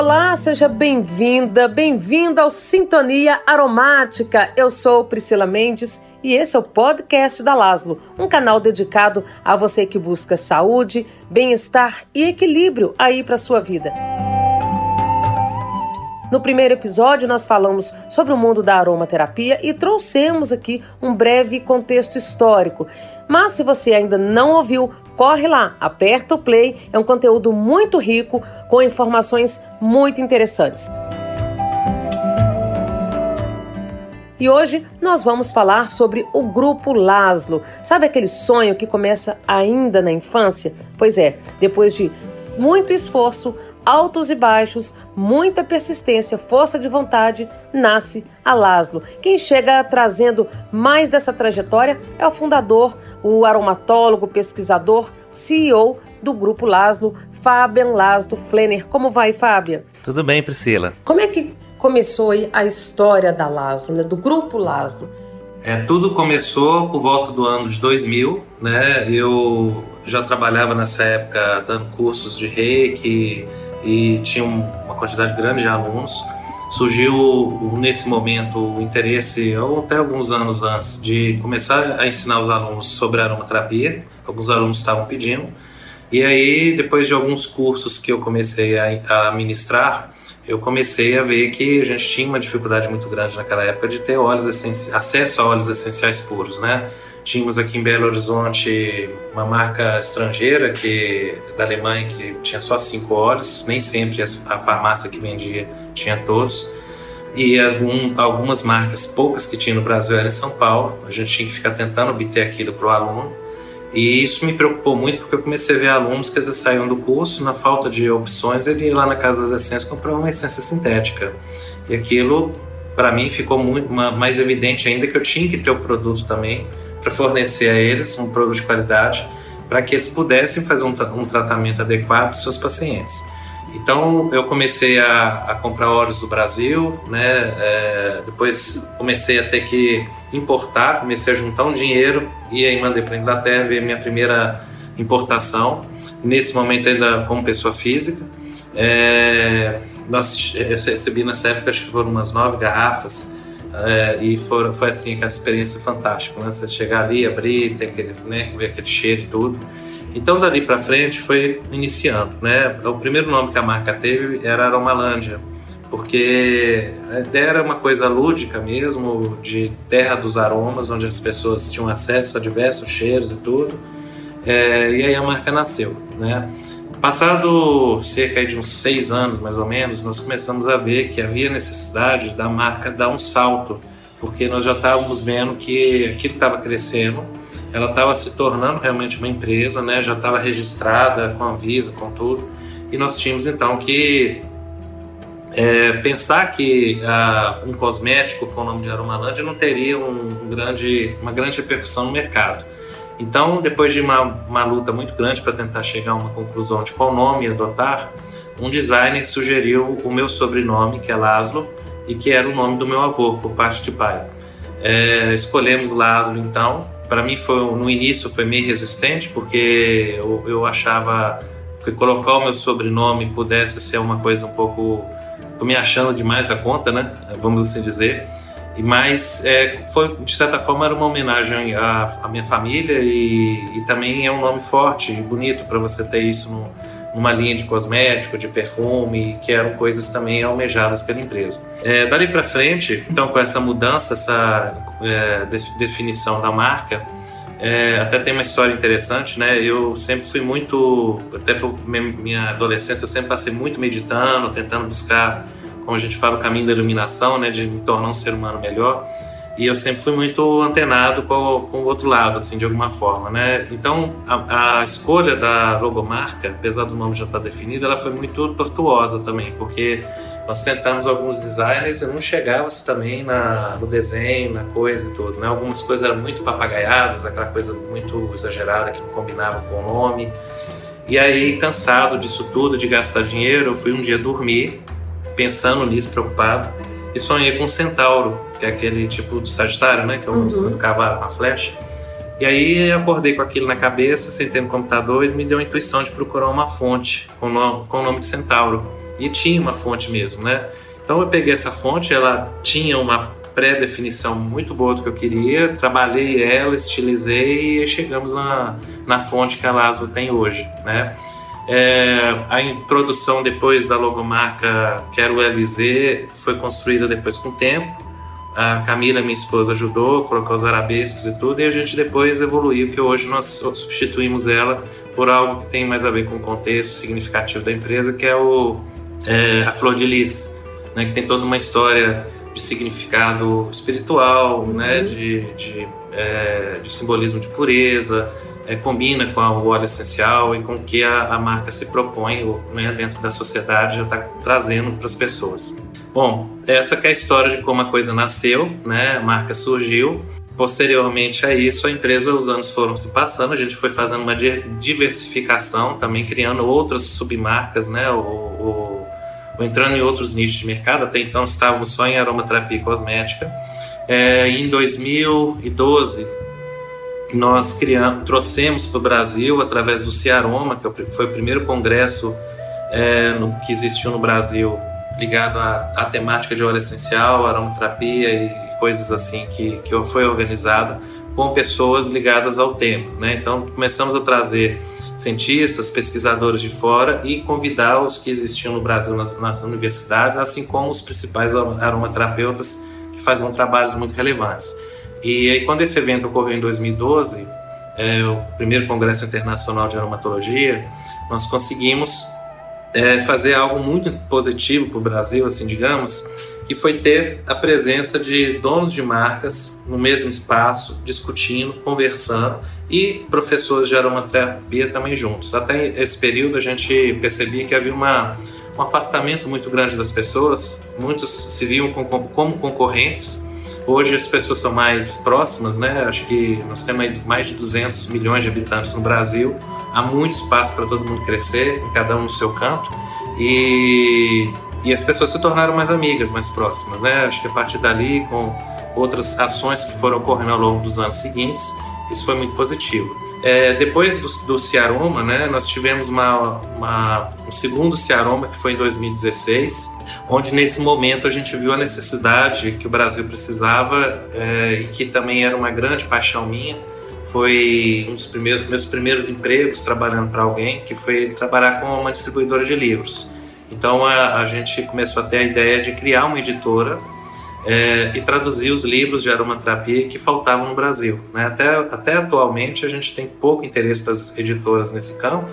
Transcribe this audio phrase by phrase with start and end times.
[0.00, 4.50] Olá, seja bem-vinda, bem-vindo ao Sintonia Aromática.
[4.56, 9.54] Eu sou Priscila Mendes e esse é o podcast da Laslo, um canal dedicado a
[9.56, 13.92] você que busca saúde, bem-estar e equilíbrio aí para sua vida.
[16.30, 21.58] No primeiro episódio, nós falamos sobre o mundo da aromaterapia e trouxemos aqui um breve
[21.58, 22.86] contexto histórico.
[23.26, 27.98] Mas se você ainda não ouviu, corre lá, aperta o play, é um conteúdo muito
[27.98, 30.90] rico com informações muito interessantes.
[34.38, 37.60] E hoje nós vamos falar sobre o Grupo Laszlo.
[37.82, 40.72] Sabe aquele sonho que começa ainda na infância?
[40.96, 42.10] Pois é, depois de
[42.56, 49.02] muito esforço, altos e baixos, muita persistência, força de vontade, nasce a Laszlo.
[49.20, 56.66] Quem chega trazendo mais dessa trajetória é o fundador, o aromatólogo, pesquisador, CEO do Grupo
[56.66, 58.86] Laszlo, Fabian Laszlo Flenner.
[58.86, 59.82] Como vai, Fabian?
[60.04, 60.92] Tudo bem, Priscila.
[61.04, 65.08] Como é que começou aí a história da Laszlo, né, do Grupo Laszlo?
[65.62, 69.06] É, tudo começou por volta do ano de 2000, né?
[69.10, 73.46] Eu já trabalhava nessa época dando cursos de reiki,
[73.82, 76.12] e tinha uma quantidade grande de alunos.
[76.70, 82.48] Surgiu nesse momento o interesse, ou até alguns anos antes, de começar a ensinar os
[82.48, 84.04] alunos sobre aromaterapia.
[84.24, 85.48] Alguns alunos estavam pedindo.
[86.12, 90.12] E aí, depois de alguns cursos que eu comecei a, ministrar,
[90.46, 94.00] eu comecei a ver que a gente tinha uma dificuldade muito grande naquela época de
[94.00, 94.46] ter óleos
[94.92, 96.90] acesso a óleos essenciais puros, né?
[97.22, 103.14] Tínhamos aqui em Belo Horizonte uma marca estrangeira que da Alemanha que tinha só cinco
[103.14, 106.70] óleos, nem sempre a farmácia que vendia tinha todos.
[107.34, 110.98] E algum, algumas marcas, poucas que tinha no Brasil, era em São Paulo.
[111.06, 113.32] A gente tinha que ficar tentando obter aquilo para o aluno.
[113.92, 116.88] E isso me preocupou muito porque eu comecei a ver alunos que às vezes saíam
[116.88, 120.30] do curso, na falta de opções, ele ia lá na Casa das Essências comprar uma
[120.30, 121.32] essência sintética.
[121.88, 122.52] E aquilo,
[122.94, 126.66] para mim, ficou muito mais evidente ainda que eu tinha que ter o produto também
[127.00, 129.28] para fornecer a eles um produto de qualidade
[129.68, 133.24] para que eles pudessem fazer um, tra um tratamento adequado dos seus pacientes.
[133.72, 137.54] Então eu comecei a, a comprar óleos do Brasil, né?
[137.56, 143.02] É, depois comecei a ter que importar, comecei a juntar um dinheiro e aí mandei
[143.02, 144.64] para a Inglaterra ver minha primeira
[144.98, 145.82] importação.
[146.22, 148.24] Nesse momento ainda como pessoa física,
[148.74, 149.78] é,
[150.08, 153.32] nós eu recebi nessa época acho que foram umas nove garrafas
[153.72, 156.52] é, e foi assim aquela experiência fantástica, né?
[156.52, 159.58] Você chegar ali, abrir, ter aquele, né, ver aquele cheiro e tudo.
[160.14, 162.80] Então dali para frente foi iniciando, né?
[162.84, 165.38] O primeiro nome que a marca teve era Aromalândia,
[165.88, 171.70] porque a ideia era uma coisa lúdica mesmo, de terra dos aromas, onde as pessoas
[171.70, 173.78] tinham acesso a diversos cheiros e tudo.
[174.44, 176.50] É, e aí a marca nasceu, né?
[177.00, 181.48] Passado cerca de uns seis anos, mais ou menos, nós começamos a ver que havia
[181.48, 183.80] necessidade da marca dar um salto,
[184.20, 187.24] porque nós já estávamos vendo que aquilo estava crescendo,
[187.72, 190.02] ela estava se tornando realmente uma empresa, né?
[190.02, 192.50] já estava registrada com a Visa, com tudo,
[192.92, 194.42] e nós tínhamos então que
[195.54, 201.16] é, pensar que ah, um cosmético com o nome de Aromalândia não teria um, grande,
[201.22, 202.62] uma grande repercussão no mercado.
[203.20, 206.92] Então, depois de uma, uma luta muito grande para tentar chegar a uma conclusão de
[206.92, 208.10] qual nome adotar,
[208.58, 211.68] um designer sugeriu o meu sobrenome, que é Laszlo,
[212.08, 214.24] e que era o nome do meu avô, por parte de pai.
[214.82, 216.86] É, escolhemos Laszlo, então.
[217.10, 221.38] Para mim, foi, no início, foi meio resistente, porque eu, eu achava
[221.84, 225.04] que colocar o meu sobrenome pudesse ser uma coisa um pouco.
[225.58, 227.10] Tô me achando demais da conta, né?
[227.38, 228.26] Vamos assim dizer.
[228.82, 233.80] Mas é, foi, de certa forma, era uma homenagem à, à minha família e, e,
[233.86, 236.64] também é um nome forte e bonito para você ter isso no,
[237.14, 241.60] numa linha de cosmético, de perfume, que eram coisas também almejadas pela empresa.
[241.82, 245.46] É, dali para frente, então, com essa mudança, essa é,
[245.78, 247.02] definição da marca,
[247.58, 249.60] é, até tem uma história interessante, né?
[249.60, 255.46] Eu sempre fui muito, até minha adolescência, eu sempre passei muito meditando, tentando buscar
[255.90, 258.60] como a gente fala, o caminho da iluminação, né, de me tornar um ser humano
[258.60, 259.04] melhor.
[259.58, 263.28] E eu sempre fui muito antenado com, com o outro lado, assim, de alguma forma,
[263.28, 263.66] né?
[263.72, 268.54] Então, a, a escolha da logomarca, apesar do nome já estar definido, ela foi muito
[268.54, 270.04] tortuosa também, porque
[270.46, 275.40] nós tentamos alguns designers e não chegava-se também na, no desenho, na coisa e tudo,
[275.40, 275.48] né?
[275.48, 280.32] Algumas coisas eram muito papagaiadas, aquela coisa muito exagerada que não combinava com o nome.
[281.08, 284.80] E aí, cansado disso tudo, de gastar dinheiro, eu fui um dia dormir
[285.40, 286.68] pensando nisso, preocupado,
[287.14, 290.18] e sonhei com um centauro, que é aquele tipo de sagitário, né?
[290.18, 290.76] Que é o uhum.
[290.76, 291.72] cavalo com a flecha.
[292.38, 296.02] E aí acordei com aquilo na cabeça, sentei no computador e me deu a intuição
[296.02, 298.84] de procurar uma fonte com o nome, com o nome de centauro.
[299.18, 300.68] E tinha uma fonte mesmo, né?
[301.02, 305.68] Então eu peguei essa fonte, ela tinha uma pré-definição muito boa do que eu queria,
[305.68, 308.76] trabalhei ela, estilizei e chegamos na,
[309.06, 311.16] na fonte que a Laszlo tem hoje, né?
[311.68, 318.10] É, a introdução depois da logomarca Quero LZ foi construída depois com o tempo.
[318.56, 322.90] A Camila, minha esposa, ajudou, colocou os arabescos e tudo, e a gente depois evoluiu,
[322.90, 324.76] que hoje nós substituímos ela
[325.14, 328.34] por algo que tem mais a ver com o contexto significativo da empresa, que é,
[328.34, 328.80] o,
[329.24, 330.58] é a Flor de Lis,
[330.96, 335.04] né, que tem toda uma história de significado espiritual, né, uhum.
[335.04, 338.32] de, de, é, de simbolismo de pureza,
[338.66, 342.44] é, combina com o óleo essencial e com o que a, a marca se propõe
[342.74, 345.76] né, dentro da sociedade, já está trazendo para as pessoas.
[346.12, 350.24] Bom, essa é a história de como a coisa nasceu, né, a marca surgiu.
[350.56, 354.36] Posteriormente a isso, a empresa, os anos foram se passando, a gente foi fazendo uma
[354.36, 359.06] diversificação, também criando outras submarcas, né, o, o,
[359.58, 361.04] o entrando em outros nichos de mercado.
[361.04, 363.50] Até então estávamos só em aromaterapia e cosmética.
[364.06, 366.26] É, em 2012,
[367.36, 372.34] nós criamos, trouxemos para o Brasil através do Ciaroma, que é foi o primeiro congresso
[372.90, 374.78] é, no, que existiu no Brasil
[375.18, 380.98] ligado à, à, temática de óleo essencial, aromaterapia e coisas assim que, que foi organizada
[381.36, 383.10] com pessoas ligadas ao tema.
[383.20, 383.34] Né?
[383.34, 384.80] Então começamos a trazer
[385.18, 390.64] cientistas, pesquisadores de fora e convidar os que existiam no Brasil nas, nas universidades, assim
[390.64, 392.82] como os principais aromaterapeutas
[393.12, 394.74] que faziam trabalhos muito relevantes.
[395.22, 397.46] E aí, quando esse evento ocorreu em 2012,
[397.96, 400.84] é, o primeiro Congresso Internacional de Aromatologia,
[401.28, 402.24] nós conseguimos
[402.94, 406.26] é, fazer algo muito positivo para o Brasil, assim, digamos,
[406.66, 413.24] que foi ter a presença de donos de marcas no mesmo espaço, discutindo, conversando e
[413.30, 415.54] professores de aromaterapia também juntos.
[415.54, 418.36] Até esse período a gente percebia que havia uma,
[418.78, 423.49] um afastamento muito grande das pessoas, muitos se viam como concorrentes
[423.90, 426.04] Hoje as pessoas são mais próximas, né?
[426.06, 429.56] Acho que nós temos mais de 200 milhões de habitantes no Brasil.
[429.92, 432.88] Há muito espaço para todo mundo crescer, cada um no seu canto.
[433.36, 434.48] E,
[434.84, 437.24] e as pessoas se tornaram mais amigas, mais próximas, né?
[437.24, 438.54] Acho que a partir dali, com
[438.94, 441.64] outras ações que foram ocorrendo ao longo dos anos seguintes,
[442.12, 443.12] isso foi muito positivo.
[443.42, 448.72] É, depois do, do Ciaroma, né, nós tivemos uma, uma, um segundo Ciaroma que foi
[448.72, 449.96] em 2016,
[450.28, 455.06] onde nesse momento a gente viu a necessidade que o Brasil precisava é, e que
[455.06, 456.76] também era uma grande paixão minha.
[457.26, 462.12] Foi um dos primeiros, meus primeiros empregos trabalhando para alguém, que foi trabalhar com uma
[462.12, 463.30] distribuidora de livros.
[463.70, 466.98] Então a, a gente começou a ter a ideia de criar uma editora
[467.66, 471.20] é, e traduzir os livros de aromaterapia que faltavam no Brasil.
[471.32, 471.46] Né?
[471.46, 475.50] Até, até atualmente a gente tem pouco interesse das editoras nesse campo.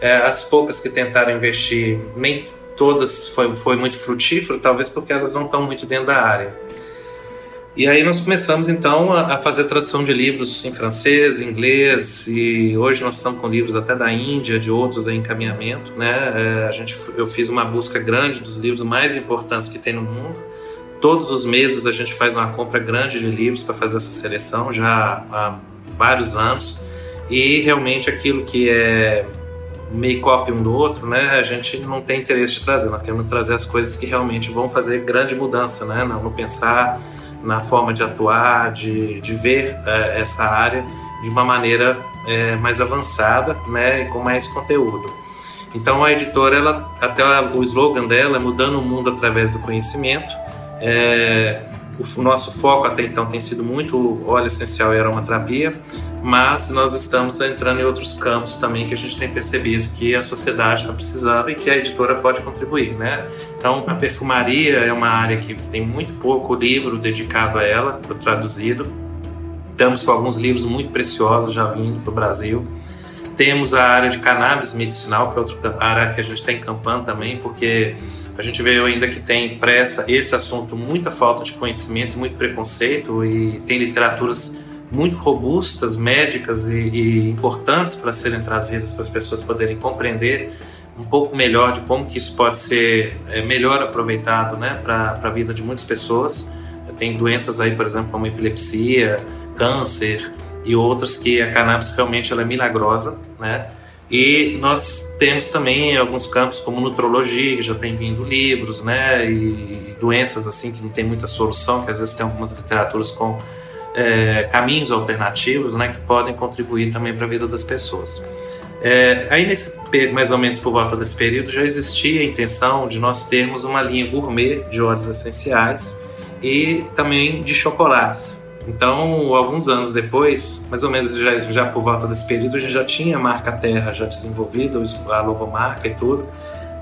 [0.00, 2.44] É, as poucas que tentaram investir, nem
[2.76, 6.52] todas foi, foi muito frutífero, talvez porque elas não estão muito dentro da área.
[7.74, 12.76] E aí nós começamos então a, a fazer tradução de livros em francês, inglês e
[12.76, 16.34] hoje nós estamos com livros até da Índia, de outros em encaminhamento, né?
[16.64, 20.02] É, a gente, eu fiz uma busca grande dos livros mais importantes que tem no
[20.02, 20.51] mundo
[21.02, 24.72] Todos os meses a gente faz uma compra grande de livros para fazer essa seleção,
[24.72, 25.58] já há
[25.98, 26.80] vários anos.
[27.28, 29.26] E realmente aquilo que é
[29.90, 32.88] meio cópia um do outro, né, a gente não tem interesse de trazer.
[32.88, 37.00] Nós queremos trazer as coisas que realmente vão fazer grande mudança né, no pensar,
[37.42, 40.84] na forma de atuar, de, de ver é, essa área
[41.24, 45.04] de uma maneira é, mais avançada né, e com mais conteúdo.
[45.74, 50.41] Então a editora, ela, até o slogan dela é mudando o mundo através do conhecimento.
[50.84, 51.62] É,
[52.16, 55.72] o nosso foco até então tem sido muito óleo essencial e aromaterapia,
[56.20, 60.20] mas nós estamos entrando em outros campos também que a gente tem percebido que a
[60.20, 63.24] sociedade está precisando e que a editora pode contribuir, né?
[63.56, 68.84] Então, a perfumaria é uma área que tem muito pouco livro dedicado a ela, traduzido.
[69.70, 72.66] Estamos com alguns livros muito preciosos já vindo para o Brasil.
[73.36, 77.04] Temos a área de cannabis medicinal, que é outra área que a gente está encampando
[77.04, 77.96] também, porque
[78.36, 83.24] a gente vê ainda que tem pressa esse assunto muita falta de conhecimento, muito preconceito
[83.24, 84.60] e tem literaturas
[84.90, 90.52] muito robustas, médicas e, e importantes para serem trazidas para as pessoas poderem compreender
[90.98, 95.30] um pouco melhor de como que isso pode ser é, melhor aproveitado né, para a
[95.30, 96.50] vida de muitas pessoas.
[96.98, 99.16] Tem doenças aí, por exemplo, como epilepsia,
[99.56, 100.30] câncer,
[100.64, 103.68] e outras que a cannabis realmente ela é milagrosa, né?
[104.10, 109.26] E nós temos também alguns campos como nutrologia, que já tem vindo livros, né?
[109.26, 113.38] E doenças assim que não tem muita solução, que às vezes tem algumas literaturas com
[113.94, 115.88] é, caminhos alternativos, né?
[115.88, 118.22] Que podem contribuir também para a vida das pessoas.
[118.82, 119.78] É, aí nesse
[120.12, 123.80] mais ou menos por volta desse período já existia a intenção de nós termos uma
[123.80, 126.00] linha gourmet de óleos essenciais
[126.42, 128.41] e também de chocolates.
[128.66, 132.72] Então, alguns anos depois, mais ou menos já, já por volta desse período, a gente
[132.72, 136.28] já tinha a marca Terra já desenvolvida, a logomarca e tudo,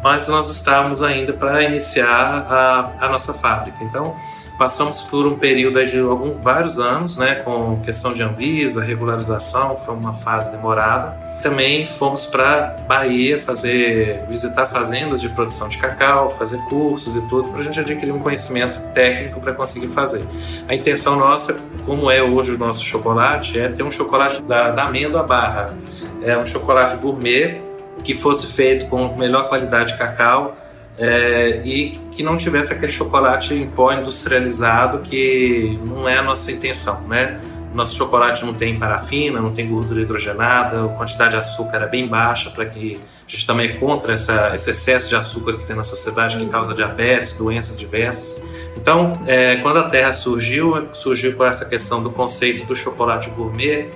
[0.03, 3.83] mas nós estávamos ainda para iniciar a, a nossa fábrica.
[3.83, 4.15] Então,
[4.59, 9.95] passamos por um período de algum, vários anos, né, com questão de Anvisa, regularização, foi
[9.95, 11.30] uma fase demorada.
[11.43, 17.51] Também fomos para Bahia fazer, visitar fazendas de produção de cacau, fazer cursos e tudo,
[17.51, 20.23] para a gente adquirir um conhecimento técnico para conseguir fazer.
[20.69, 21.57] A intenção nossa,
[21.87, 25.75] como é hoje o nosso chocolate, é ter um chocolate da, da amêndoa barra.
[26.23, 27.61] É um chocolate gourmet
[28.05, 30.57] que fosse feito com melhor qualidade de cacau,
[31.01, 36.53] é, e que não tivesse aquele chocolate em pó industrializado que não é a nossa
[36.53, 37.41] intenção, né?
[37.73, 42.09] Nosso chocolate não tem parafina, não tem gordura hidrogenada, a quantidade de açúcar é bem
[42.09, 45.77] baixa para que a gente também é contra essa, esse excesso de açúcar que tem
[45.77, 48.43] na sociedade que causa diabetes, doenças diversas.
[48.77, 53.89] Então, é, quando a Terra surgiu, surgiu com essa questão do conceito do chocolate gourmet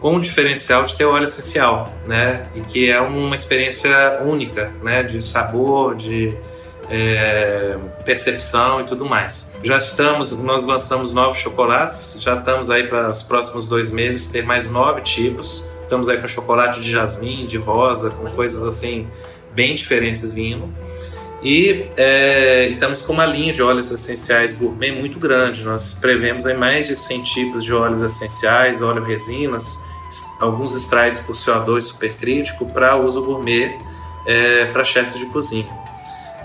[0.00, 2.42] com o diferencial de ter óleo essencial, né?
[2.56, 5.02] E que é uma experiência única, né?
[5.04, 6.36] De sabor, de
[6.92, 9.50] é, percepção e tudo mais.
[9.64, 14.44] Já estamos, nós lançamos novos chocolates, já estamos aí para os próximos dois meses ter
[14.44, 15.66] mais nove tipos.
[15.80, 19.06] Estamos aí com chocolate de jasmim, de rosa, com coisas assim
[19.54, 20.68] bem diferentes vindo.
[21.42, 25.64] E é, estamos com uma linha de óleos essenciais gourmet muito grande.
[25.64, 29.78] Nós prevemos aí mais de 100 tipos de óleos essenciais, óleo resinas,
[30.40, 33.78] alguns extraídos por CO2 supercrítico para uso gourmet
[34.26, 35.66] é, para chefes de cozinha.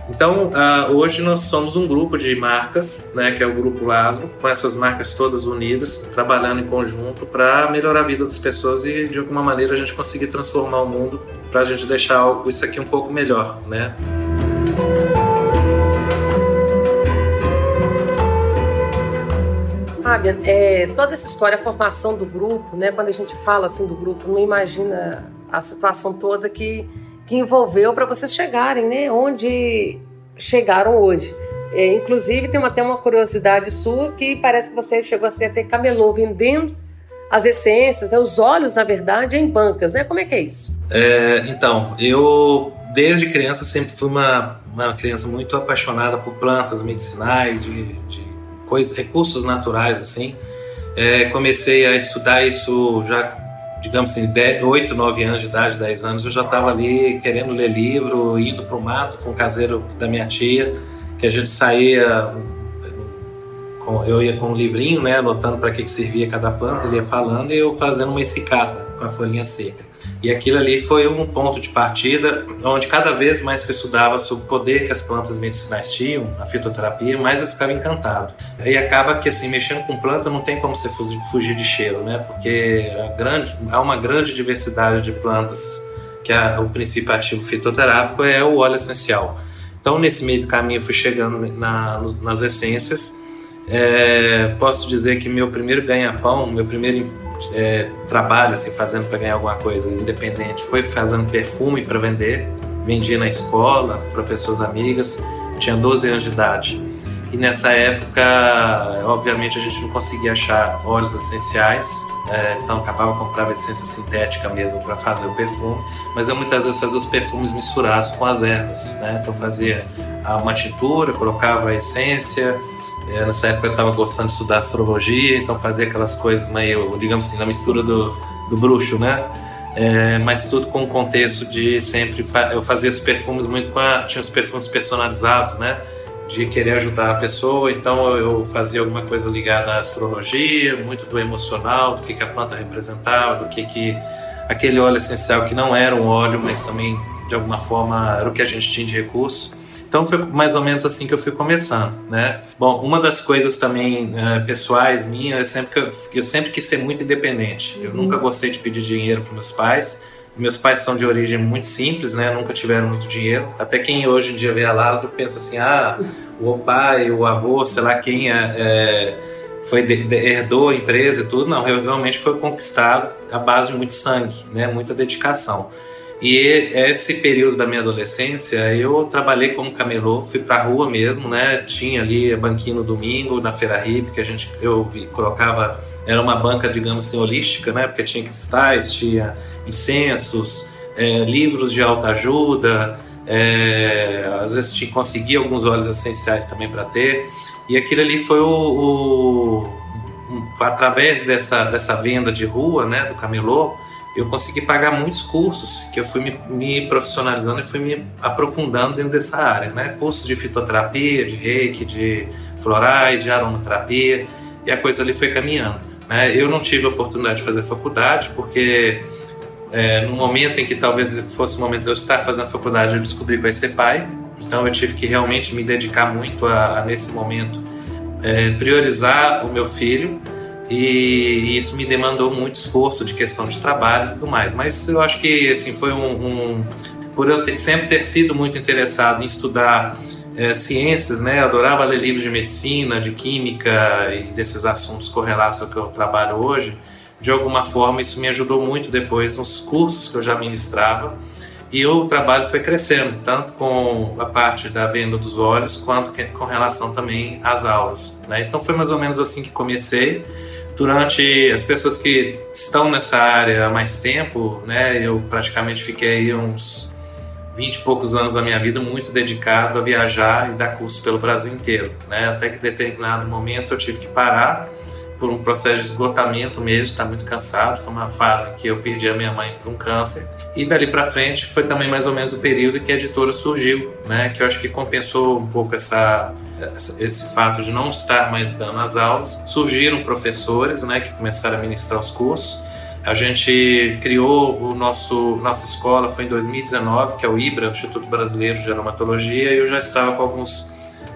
[0.09, 4.29] Então, uh, hoje nós somos um grupo de marcas, né, que é o Grupo Laslo,
[4.41, 9.05] com essas marcas todas unidas, trabalhando em conjunto para melhorar a vida das pessoas e,
[9.07, 11.21] de alguma maneira, a gente conseguir transformar o mundo
[11.51, 13.93] para a gente deixar isso aqui um pouco melhor, né?
[20.01, 22.93] Fábia, é, toda essa história, a formação do grupo, né?
[22.93, 26.87] Quando a gente fala assim do grupo, não imagina a situação toda que,
[27.27, 29.11] que envolveu para vocês chegarem, né?
[29.11, 29.99] Onde
[30.35, 31.35] chegaram hoje.
[31.73, 35.63] É, inclusive, tem até uma curiosidade sua que parece que você chegou a ser até
[35.63, 36.75] camelô vendendo
[37.29, 38.17] as essências, né?
[38.17, 40.05] os óleos, na verdade, em bancas, né?
[40.05, 40.79] Como é que é isso?
[40.89, 47.63] É, então, eu desde criança sempre fui uma, uma criança muito apaixonada por plantas medicinais,
[47.63, 48.25] de, de
[48.67, 50.35] coisas, recursos naturais assim.
[50.95, 53.37] É, comecei a estudar isso já,
[53.81, 57.53] digamos assim, 10, 8, 9 anos de idade, 10 anos, eu já estava ali querendo
[57.53, 60.75] ler livro, indo para o mato com o caseiro da minha tia,
[61.17, 62.33] que a gente saía,
[64.05, 67.03] eu ia com um livrinho, né, anotando para que, que servia cada planta, ele ia
[67.03, 69.86] falando e eu fazendo uma essicata com a folhinha seca.
[70.21, 74.17] E aquilo ali foi um ponto de partida onde cada vez mais que eu estudava
[74.17, 78.33] sobre o poder que as plantas medicinais tinham, a fitoterapia, mais eu ficava encantado.
[78.65, 82.17] E acaba que assim, mexendo com planta não tem como você fugir de cheiro, né?
[82.27, 85.81] Porque grande, há uma grande diversidade de plantas
[86.23, 89.37] que a, o princípio ativo fitoterápico é o óleo essencial.
[89.79, 93.15] Então, nesse meio do caminho, eu fui chegando na, nas essências.
[93.69, 97.09] É, posso dizer que meu primeiro ganha-pão, meu primeiro
[97.53, 102.47] é, trabalho assim, fazendo para ganhar alguma coisa independente foi fazendo perfume para vender.
[102.85, 105.21] Vendia na escola para pessoas amigas.
[105.59, 106.87] Tinha 12 anos de idade.
[107.31, 108.23] E nessa época,
[109.03, 114.81] obviamente, a gente não conseguia achar óleos essenciais, é, então acabava comprando essência sintética mesmo
[114.81, 115.77] para fazer o perfume.
[116.15, 119.19] Mas eu muitas vezes fazia os perfumes misturados com as ervas, né?
[119.21, 119.85] Então fazia
[120.41, 122.59] uma tintura, colocava a essência,
[123.07, 127.37] nessa época eu estava gostando de estudar astrologia, então fazia aquelas coisas meio, digamos assim,
[127.37, 128.15] na mistura do,
[128.49, 129.25] do bruxo, né?
[129.75, 133.77] É, mas tudo com o contexto de sempre fa eu fazia os perfumes muito com
[133.77, 135.79] a, tinha os perfumes personalizados, né?
[136.27, 141.17] De querer ajudar a pessoa, então eu fazia alguma coisa ligada à astrologia, muito do
[141.17, 143.95] emocional, do que, que a planta representava, do que que
[144.49, 146.97] aquele óleo essencial que não era um óleo, mas também
[147.29, 149.56] de alguma forma era o que a gente tinha de recurso.
[149.87, 152.41] Então foi mais ou menos assim que eu fui começando, né?
[152.59, 156.65] Bom, uma das coisas também uh, pessoais minhas é sempre que eu, eu, sempre quis
[156.65, 157.79] ser muito independente.
[157.81, 157.97] Eu uhum.
[157.97, 160.03] nunca gostei de pedir dinheiro para meus pais.
[160.35, 162.31] Meus pais são de origem muito simples, né?
[162.31, 163.47] Nunca tiveram muito dinheiro.
[163.57, 165.97] Até quem hoje em dia vê a Lázaro pensa assim, ah,
[166.39, 169.17] o pai, o avô, sei lá quem é, é
[169.63, 171.49] foi de, de, herdou a empresa e tudo.
[171.49, 174.67] Não, realmente foi conquistado à base de muito sangue, né?
[174.67, 175.69] Muita dedicação.
[176.19, 176.35] E
[176.73, 181.57] esse período da minha adolescência, eu trabalhei como camelô, fui pra rua mesmo, né?
[181.57, 186.35] Tinha ali banquinho no domingo, na feira hip, que a gente, eu colocava, era uma
[186.35, 187.87] banca, digamos assim, holística, né?
[187.87, 192.97] Porque tinha cristais, tinha incensos, é, livros de autoajuda,
[193.27, 197.29] é, às vezes te conseguia alguns óleos essenciais também para ter.
[197.69, 199.77] E aquilo ali foi o, o
[200.59, 203.77] através dessa, dessa venda de rua, né, do camelô,
[204.17, 208.95] eu consegui pagar muitos cursos que eu fui me, me, profissionalizando e fui me aprofundando
[208.95, 209.95] dentro dessa área, né?
[209.99, 214.25] Cursos de fitoterapia, de reiki, de florais, de aromaterapia,
[214.65, 215.79] e a coisa ali foi caminhando.
[216.09, 216.35] Né?
[216.35, 219.01] Eu não tive a oportunidade de fazer faculdade porque
[219.71, 222.99] é, no momento em que talvez fosse o momento de eu estar fazendo faculdade, eu
[222.99, 224.07] descobri que vai ser pai.
[224.41, 227.61] Então eu tive que realmente me dedicar muito a, a nesse momento,
[228.23, 230.19] é, priorizar o meu filho
[230.69, 234.53] e, isso me demandou muito esforço de questão de trabalho e tudo mais.
[234.53, 236.65] Mas eu acho que assim foi um, um
[237.15, 239.97] por eu ter, sempre ter sido muito interessado em estudar
[240.35, 241.39] é, ciências, né?
[241.39, 245.87] Eu adorava ler livros de medicina, de química e desses assuntos correlatos ao que eu
[245.87, 246.77] trabalho hoje
[247.19, 251.17] de alguma forma isso me ajudou muito depois nos cursos que eu já ministrava
[251.71, 256.45] e o trabalho foi crescendo, tanto com a parte da venda dos olhos, quanto com
[256.45, 258.21] relação também às aulas.
[258.27, 258.43] Né?
[258.43, 260.23] Então foi mais ou menos assim que comecei.
[260.77, 266.93] Durante as pessoas que estão nessa área há mais tempo, né, eu praticamente fiquei uns
[267.55, 271.17] 20 e poucos anos da minha vida muito dedicado a viajar e dar curso pelo
[271.17, 271.91] Brasil inteiro.
[272.07, 272.29] Né?
[272.29, 274.69] Até que determinado momento eu tive que parar
[275.19, 277.81] por um processo de esgotamento mesmo, está muito cansado.
[277.81, 280.27] Foi uma fase que eu perdi a minha mãe por um câncer.
[280.55, 283.93] E dali para frente foi também mais ou menos o período que a editora surgiu,
[284.07, 284.29] né?
[284.29, 286.33] Que eu acho que compensou um pouco essa,
[286.75, 289.43] essa esse fato de não estar mais dando as aulas.
[289.47, 291.01] Surgiram professores, né?
[291.01, 292.61] Que começaram a ministrar os cursos.
[293.03, 298.05] A gente criou o nosso nossa escola foi em 2019, que é o IBRA, Instituto
[298.05, 300.69] Brasileiro de Aromatologia, e eu já estava com alguns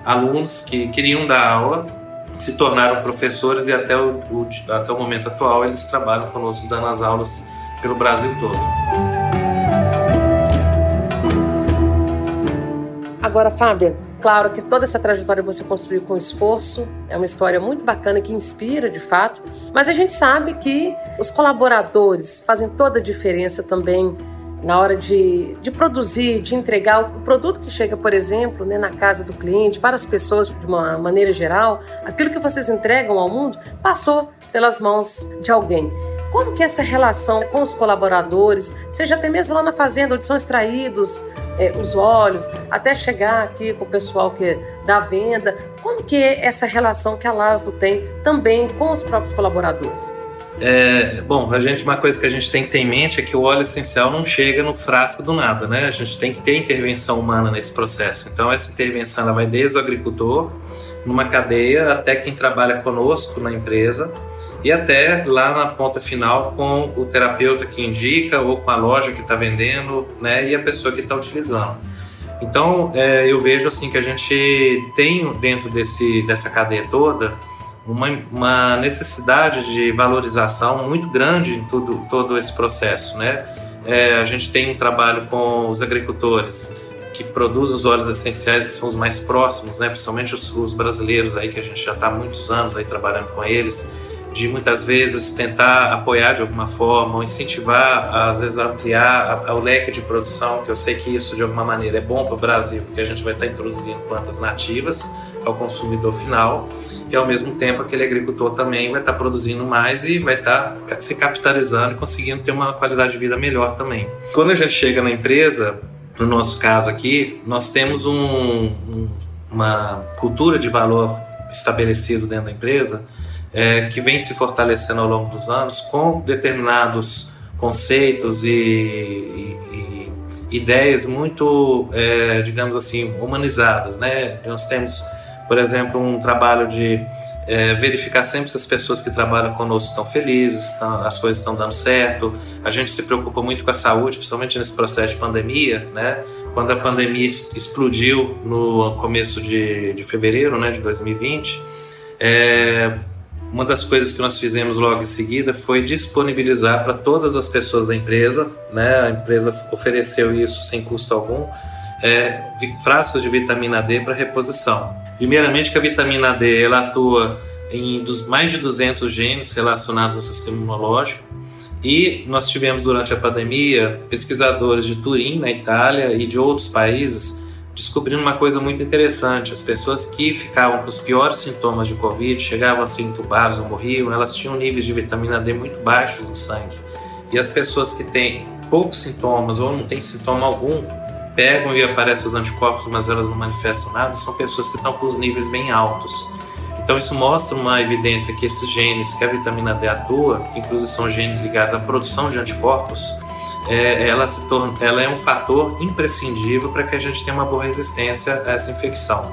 [0.06, 2.01] alunos que queriam dar aula
[2.42, 6.88] se tornaram professores e até o, o, até o momento atual eles trabalham conosco dando
[6.88, 7.44] as aulas
[7.82, 8.58] pelo Brasil todo.
[13.22, 17.84] Agora, Fábia, claro que toda essa trajetória você construiu com esforço, é uma história muito
[17.84, 23.02] bacana que inspira de fato, mas a gente sabe que os colaboradores fazem toda a
[23.02, 24.18] diferença também
[24.64, 28.92] na hora de, de produzir, de entregar o produto que chega, por exemplo, né, na
[28.92, 33.30] casa do cliente, para as pessoas de uma maneira geral, aquilo que vocês entregam ao
[33.30, 35.92] mundo passou pelas mãos de alguém.
[36.32, 40.26] Como que é essa relação com os colaboradores, seja até mesmo lá na fazenda, onde
[40.26, 41.26] são extraídos
[41.58, 46.46] é, os óleos, até chegar aqui com o pessoal que da venda, como que é
[46.46, 50.14] essa relação que a Lasdo tem também com os próprios colaboradores?
[50.64, 53.24] É, bom, a gente uma coisa que a gente tem que ter em mente é
[53.24, 55.88] que o óleo essencial não chega no frasco do nada, né?
[55.88, 58.30] A gente tem que ter intervenção humana nesse processo.
[58.32, 60.52] Então essa intervenção ela vai desde o agricultor,
[61.04, 64.14] numa cadeia, até quem trabalha conosco na empresa
[64.64, 69.12] e até lá na ponta final com o terapeuta que indica ou com a loja
[69.12, 70.48] que está vendendo, né?
[70.48, 71.78] E a pessoa que está utilizando.
[72.40, 77.34] Então é, eu vejo assim que a gente tem dentro desse dessa cadeia toda
[77.86, 83.46] uma, uma necessidade de valorização muito grande em tudo, todo esse processo, né?
[83.86, 86.78] É, a gente tem um trabalho com os agricultores
[87.14, 89.90] que produzem os óleos essenciais que são os mais próximos, né?
[89.90, 93.34] Principalmente os, os brasileiros aí que a gente já está há muitos anos aí trabalhando
[93.34, 93.90] com eles,
[94.32, 99.92] de muitas vezes tentar apoiar de alguma forma ou incentivar, às vezes ampliar o leque
[99.92, 102.82] de produção, que eu sei que isso de alguma maneira é bom para o Brasil,
[102.84, 105.10] porque a gente vai estar tá introduzindo plantas nativas
[105.46, 106.70] ao consumidor final
[107.10, 111.16] e ao mesmo tempo aquele agricultor também vai estar produzindo mais e vai estar se
[111.16, 114.08] capitalizando e conseguindo ter uma qualidade de vida melhor também.
[114.34, 115.80] Quando a gente chega na empresa,
[116.20, 119.10] no nosso caso aqui, nós temos um, um,
[119.52, 121.18] uma cultura de valor
[121.52, 123.04] estabelecido dentro da empresa
[123.54, 130.12] é, que vem se fortalecendo ao longo dos anos com determinados conceitos e, e,
[130.52, 134.40] e ideias muito, é, digamos assim, humanizadas, né?
[134.46, 135.04] Nós temos
[135.52, 137.06] por exemplo, um trabalho de
[137.46, 141.54] é, verificar sempre se as pessoas que trabalham conosco estão felizes, estão, as coisas estão
[141.54, 142.34] dando certo.
[142.64, 146.24] A gente se preocupa muito com a saúde, principalmente nesse processo de pandemia, né?
[146.54, 151.62] Quando a pandemia explodiu no começo de, de fevereiro, né, de 2020,
[152.18, 152.98] é,
[153.52, 157.86] uma das coisas que nós fizemos logo em seguida foi disponibilizar para todas as pessoas
[157.86, 159.02] da empresa, né?
[159.02, 161.46] A empresa ofereceu isso sem custo algum,
[162.02, 162.42] é,
[162.84, 164.96] frascos de vitamina D para reposição.
[165.18, 167.40] Primeiramente que a vitamina D ela atua
[167.72, 171.24] em dos mais de 200 genes relacionados ao sistema imunológico
[171.84, 177.42] e nós tivemos durante a pandemia pesquisadores de Turim, na Itália, e de outros países
[177.74, 179.54] descobrindo uma coisa muito interessante.
[179.54, 183.68] As pessoas que ficavam com os piores sintomas de Covid, chegavam a ser entubadas ou
[183.68, 186.78] morriam, elas tinham níveis de vitamina D muito baixos no sangue.
[187.32, 190.84] E as pessoas que têm poucos sintomas ou não tem sintoma algum,
[191.36, 195.06] pegam e aparecem os anticorpos, mas elas não manifestam nada, são pessoas que estão com
[195.06, 196.28] os níveis bem altos.
[196.84, 200.90] Então isso mostra uma evidência que esses genes que a vitamina D atua, que inclusive
[200.90, 203.02] são genes ligados à produção de anticorpos,
[203.70, 207.46] é, ela, se torna, ela é um fator imprescindível para que a gente tenha uma
[207.46, 209.32] boa resistência a essa infecção.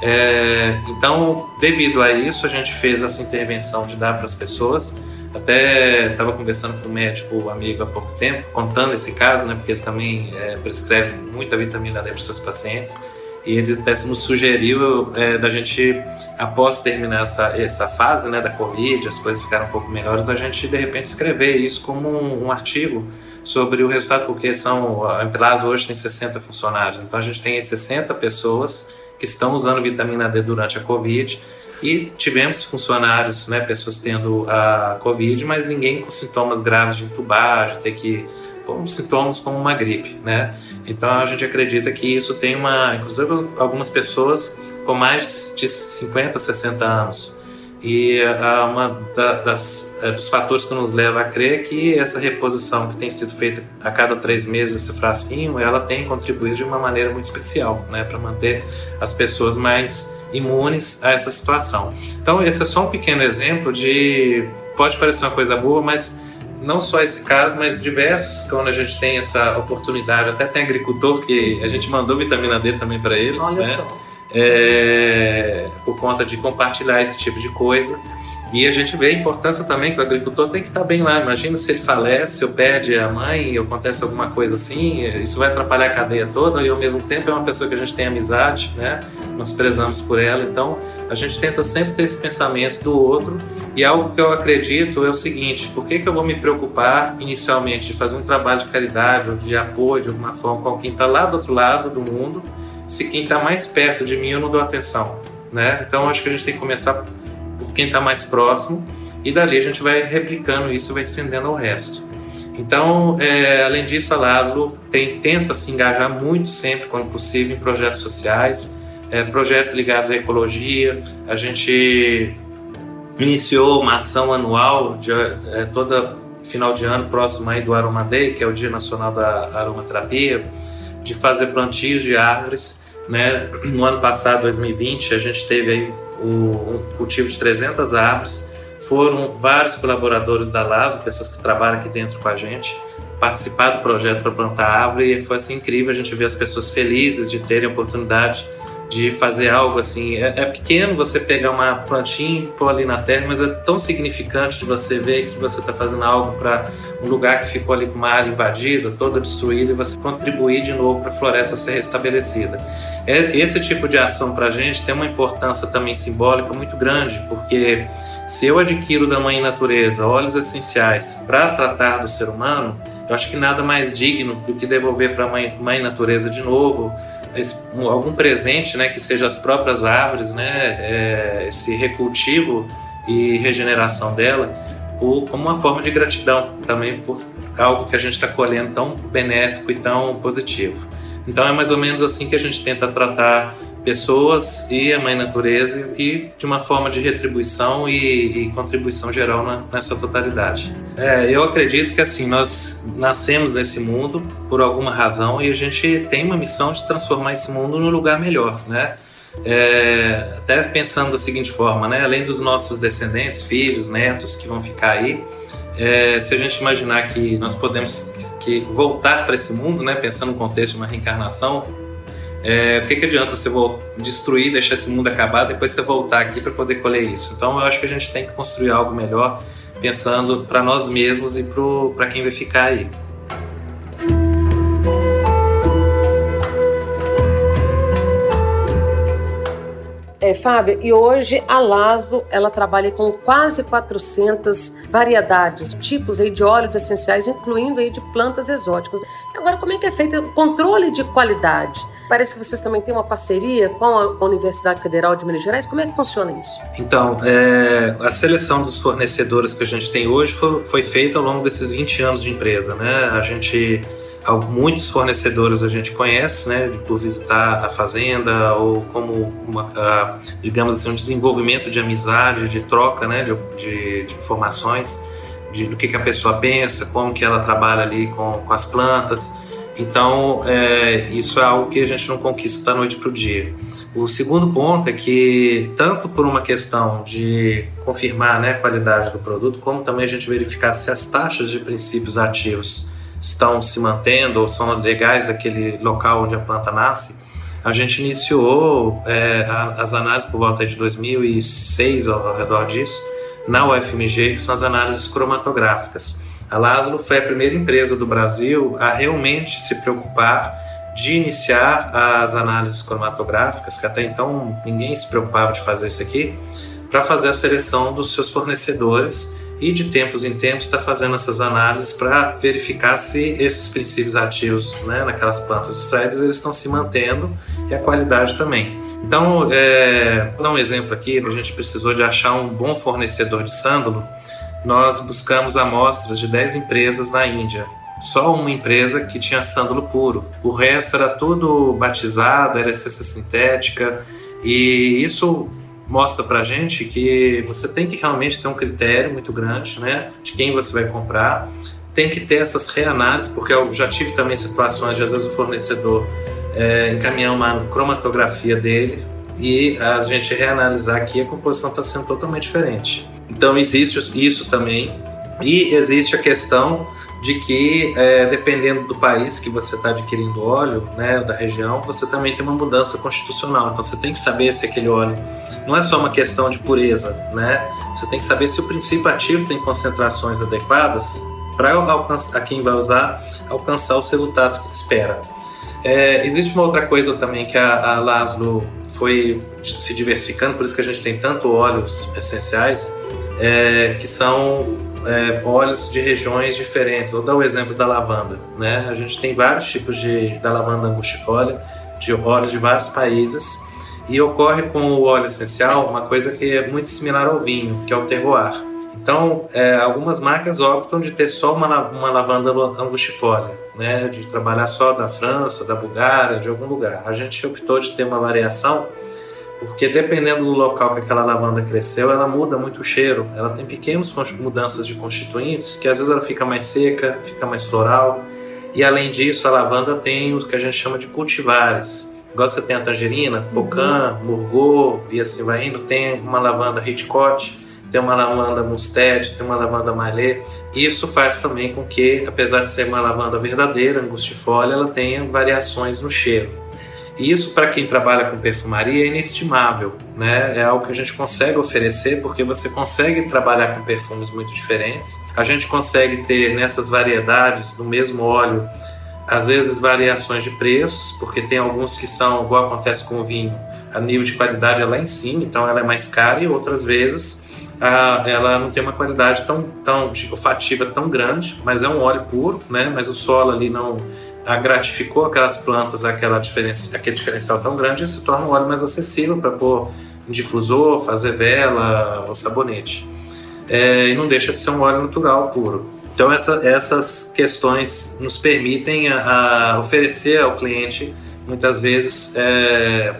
[0.00, 4.94] É, então, devido a isso, a gente fez essa intervenção de dar para as pessoas.
[5.34, 9.72] Até estava conversando com um médico amigo há pouco tempo, contando esse caso, né, porque
[9.72, 12.96] ele também é, prescreve muita vitamina D para os seus pacientes.
[13.44, 13.74] E ele
[14.06, 16.00] nos sugeriu é, da gente,
[16.38, 20.34] após terminar essa, essa fase né, da Covid, as coisas ficaram um pouco melhores, a
[20.34, 23.06] gente de repente escrever isso como um, um artigo
[23.42, 27.60] sobre o resultado, porque são, a Empilas hoje tem 60 funcionários, então a gente tem
[27.60, 31.38] 60 pessoas que estão usando vitamina D durante a Covid
[31.82, 37.72] e tivemos funcionários, né, pessoas tendo a Covid, mas ninguém com sintomas graves de entubar,
[37.72, 38.26] de ter que
[38.64, 40.54] foram sintomas como uma gripe, né?
[40.86, 44.56] Então a gente acredita que isso tem uma, inclusive algumas pessoas
[44.86, 47.38] com mais de 50, 60 anos.
[47.82, 52.18] E uh, uma da, das, uh, dos fatores que nos leva a crer que essa
[52.18, 56.64] reposição que tem sido feita a cada três meses, esse frasquinho, ela tem contribuído de
[56.64, 58.64] uma maneira muito especial, né, para manter
[58.98, 61.90] as pessoas mais imunes a essa situação.
[62.20, 64.46] Então, esse é só um pequeno exemplo de.
[64.76, 66.20] Pode parecer uma coisa boa, mas
[66.60, 70.30] não só esse caso, mas diversos, quando a gente tem essa oportunidade.
[70.30, 73.38] Até tem agricultor que a gente mandou vitamina D também para ele.
[73.38, 73.76] Olha né?
[73.76, 77.98] só é, por conta de compartilhar esse tipo de coisa.
[78.54, 81.20] E a gente vê a importância também que o agricultor tem que estar bem lá.
[81.20, 85.48] Imagina se ele falece, ou perde a mãe, ou acontece alguma coisa assim, isso vai
[85.48, 88.06] atrapalhar a cadeia toda e ao mesmo tempo é uma pessoa que a gente tem
[88.06, 89.00] amizade, né?
[89.36, 90.78] Nós prezamos por ela, então
[91.10, 93.36] a gente tenta sempre ter esse pensamento do outro.
[93.74, 97.16] E algo que eu acredito é o seguinte: por que, que eu vou me preocupar
[97.18, 100.92] inicialmente de fazer um trabalho de caridade ou de apoio de alguma forma com quem
[100.92, 102.40] está lá do outro lado do mundo?
[102.86, 105.18] se quem está mais perto de mim eu não dou atenção,
[105.52, 105.84] né?
[105.86, 107.04] Então acho que a gente tem que começar
[107.74, 108.84] quem está mais próximo
[109.24, 112.04] e dali a gente vai replicando isso, vai estendendo ao resto.
[112.56, 117.58] Então, é, além disso, a Laszlo tem, tenta se engajar muito sempre, quando possível, em
[117.58, 118.78] projetos sociais,
[119.10, 121.02] é, projetos ligados à ecologia.
[121.26, 122.34] A gente
[123.18, 128.34] iniciou uma ação anual, de, é, toda final de ano, próximo aí do Aroma Day,
[128.34, 130.42] que é o Dia Nacional da Aromaterapia,
[131.02, 133.50] de fazer plantios de árvores né?
[133.64, 138.48] No ano passado, 2020, a gente teve aí o, um cultivo de 300 árvores.
[138.80, 142.76] Foram vários colaboradores da LASO, pessoas que trabalham aqui dentro com a gente,
[143.18, 146.70] participar do projeto para plantar árvore e foi assim incrível a gente ver as pessoas
[146.70, 148.46] felizes de terem a oportunidade
[148.94, 150.16] de fazer algo assim.
[150.16, 153.78] É, é, pequeno você pegar uma plantinha e pôr ali na terra, mas é tão
[153.78, 156.66] significante de você ver que você está fazendo algo para
[157.02, 160.72] um lugar que ficou ali com uma área invadida, toda destruída, e você contribuir de
[160.72, 162.56] novo para a floresta ser restabelecida.
[163.06, 167.20] É, esse tipo de ação para a gente tem uma importância também simbólica muito grande,
[167.28, 167.84] porque
[168.28, 173.28] se eu adquiro da Mãe Natureza óleos essenciais para tratar do ser humano, eu acho
[173.28, 176.90] que nada mais digno do que devolver para a mãe, mãe Natureza de novo
[177.88, 182.66] algum presente, né, que seja as próprias árvores, né, é, esse recultivo
[183.06, 184.54] e regeneração dela,
[184.98, 187.20] por, como uma forma de gratidão também por
[187.58, 190.86] algo que a gente está colhendo tão benéfico e tão positivo.
[191.26, 195.14] Então é mais ou menos assim que a gente tenta tratar pessoas e a mãe
[195.14, 200.72] natureza e de uma forma de retribuição e, e contribuição geral na, nessa totalidade.
[200.96, 206.06] É, eu acredito que assim nós nascemos nesse mundo por alguma razão e a gente
[206.08, 208.96] tem uma missão de transformar esse mundo num lugar melhor, né?
[209.44, 212.02] É, até pensando da seguinte forma, né?
[212.02, 215.22] Além dos nossos descendentes, filhos, netos que vão ficar aí,
[215.76, 219.94] é, se a gente imaginar que nós podemos que voltar para esse mundo, né?
[219.96, 221.64] Pensando no contexto de uma reencarnação,
[222.44, 223.50] é, o que, que adianta você
[223.96, 227.32] destruir, deixar esse mundo acabar, depois você voltar aqui para poder colher isso?
[227.34, 229.42] Então eu acho que a gente tem que construir algo melhor,
[229.80, 231.46] pensando para nós mesmos e
[231.96, 232.86] para quem vai ficar aí.
[240.24, 246.42] É, Fábio, e hoje a Laszlo, ela trabalha com quase 400 variedades, tipos aí de
[246.42, 249.02] óleos essenciais, incluindo aí de plantas exóticas.
[249.36, 251.78] Agora, como é que é feito o controle de qualidade?
[252.08, 255.66] Parece que vocês também têm uma parceria com a Universidade Federal de Minas Gerais.
[255.66, 256.58] Como é que funciona isso?
[256.78, 261.24] Então, é, a seleção dos fornecedores que a gente tem hoje foi, foi feita ao
[261.24, 262.74] longo desses 20 anos de empresa.
[262.74, 263.10] Né?
[263.12, 263.82] A gente
[264.48, 270.90] muitos fornecedores a gente conhece, né, por visitar a fazenda ou como uma, digamos assim,
[270.90, 275.04] um desenvolvimento de amizade, de troca, né, de, de, de informações
[275.52, 278.64] de, do que, que a pessoa pensa, como que ela trabalha ali com, com as
[278.64, 279.32] plantas.
[279.76, 283.52] Então, é, isso é algo que a gente não conquista da noite para o dia.
[283.94, 289.18] O segundo ponto é que, tanto por uma questão de confirmar né, a qualidade do
[289.18, 292.88] produto, como também a gente verificar se as taxas de princípios ativos
[293.24, 297.16] estão se mantendo ou são legais daquele local onde a planta nasce,
[297.64, 299.46] a gente iniciou é,
[299.78, 303.02] as análises por volta de 2006 ao, ao redor disso,
[303.48, 306.18] na UFMG, que são as análises cromatográficas.
[306.50, 310.54] A Laszlo foi a primeira empresa do Brasil a realmente se preocupar
[310.94, 311.90] de iniciar
[312.22, 316.38] as análises cromatográficas, que até então ninguém se preocupava de fazer isso aqui,
[316.90, 321.40] para fazer a seleção dos seus fornecedores e de tempos em tempos está fazendo essas
[321.40, 327.36] análises para verificar se esses princípios ativos né, naquelas plantas extraídas eles estão se mantendo
[327.68, 328.78] e a qualidade também.
[329.06, 333.44] Então, é, vou dar um exemplo aqui, a gente precisou de achar um bom fornecedor
[333.44, 334.02] de sândalo,
[334.64, 337.66] nós buscamos amostras de 10 empresas na Índia.
[338.00, 340.24] Só uma empresa que tinha sândalo puro.
[340.42, 344.04] O resto era tudo batizado, era essência sintética,
[344.42, 345.48] e isso
[345.94, 350.32] mostra pra gente que você tem que realmente ter um critério muito grande, né, de
[350.32, 351.48] quem você vai comprar.
[351.94, 355.30] Tem que ter essas reanálises, porque eu já tive também situações de às vezes o
[355.36, 356.04] fornecedor
[356.56, 359.04] é, encaminhar uma cromatografia dele
[359.38, 363.08] e a gente reanalisar que a composição está sendo totalmente diferente.
[363.30, 364.92] Então existe isso também
[365.40, 366.88] e existe a questão
[367.24, 372.06] de que é, dependendo do país que você está adquirindo óleo, né, da região, você
[372.06, 373.70] também tem uma mudança constitucional.
[373.70, 375.16] Então você tem que saber se aquele óleo
[375.66, 377.66] não é só uma questão de pureza, né?
[377.96, 381.18] Você tem que saber se o princípio ativo tem concentrações adequadas
[381.56, 385.18] para a quem vai usar alcançar os resultados que espera.
[385.82, 390.74] É, existe uma outra coisa também que a, a Laszlo foi se diversificando, por isso
[390.74, 392.94] que a gente tem tanto óleos essenciais,
[393.40, 397.12] é, que são é, óleos de regiões diferentes.
[397.12, 398.38] Vou dar o exemplo da lavanda.
[398.58, 398.86] Né?
[398.88, 401.60] A gente tem vários tipos de, da lavanda angustifolia,
[402.00, 403.62] de óleos de vários países,
[404.08, 407.92] e ocorre com o óleo essencial uma coisa que é muito similar ao vinho, que
[407.92, 408.62] é o terroir.
[408.94, 414.66] Então, é, algumas marcas optam de ter só uma, uma lavanda angustifolia, né, de trabalhar
[414.66, 417.02] só da França, da Bulgária, de algum lugar.
[417.04, 418.86] A gente optou de ter uma variação
[419.60, 423.26] porque dependendo do local que aquela lavanda cresceu, ela muda muito o cheiro.
[423.36, 427.64] Ela tem pequenas mudanças de constituintes, que às vezes ela fica mais seca, fica mais
[427.64, 428.22] floral.
[428.74, 432.14] E além disso, a lavanda tem o que a gente chama de cultivares.
[432.32, 434.24] Igual você tem a tangerina, pocan, uhum.
[434.24, 435.80] murgô e assim vai indo.
[435.80, 437.56] Tem uma lavanda Hitchcock,
[437.92, 440.42] tem uma lavanda Mustard, tem uma lavanda Malê.
[440.74, 446.02] Isso faz também com que, apesar de ser uma lavanda verdadeira, angustifolia, ela tenha variações
[446.02, 446.50] no cheiro.
[447.16, 449.94] E isso, para quem trabalha com perfumaria, é inestimável.
[450.16, 450.58] Né?
[450.58, 455.22] É algo que a gente consegue oferecer porque você consegue trabalhar com perfumes muito diferentes.
[455.36, 458.68] A gente consegue ter nessas variedades do mesmo óleo,
[459.28, 463.54] às vezes variações de preços, porque tem alguns que são, igual acontece com o vinho,
[463.92, 466.82] a nível de qualidade é lá em cima, então ela é mais cara, e outras
[466.82, 467.42] vezes
[467.80, 472.60] ela não tem uma qualidade tão, tão olfativa tão grande, mas é um óleo puro,
[472.70, 472.90] né?
[472.94, 473.96] mas o solo ali não
[474.60, 479.38] gratificou aquelas plantas aquela diferença, aquele diferencial tão grande se torna um óleo mais acessível
[479.38, 479.90] para pôr
[480.28, 483.08] em difusor, fazer vela ou sabonete.
[483.68, 485.86] É, e não deixa de ser um óleo natural puro.
[486.14, 491.14] Então essa, essas questões nos permitem a, a oferecer ao cliente
[491.46, 493.14] muitas vezes é,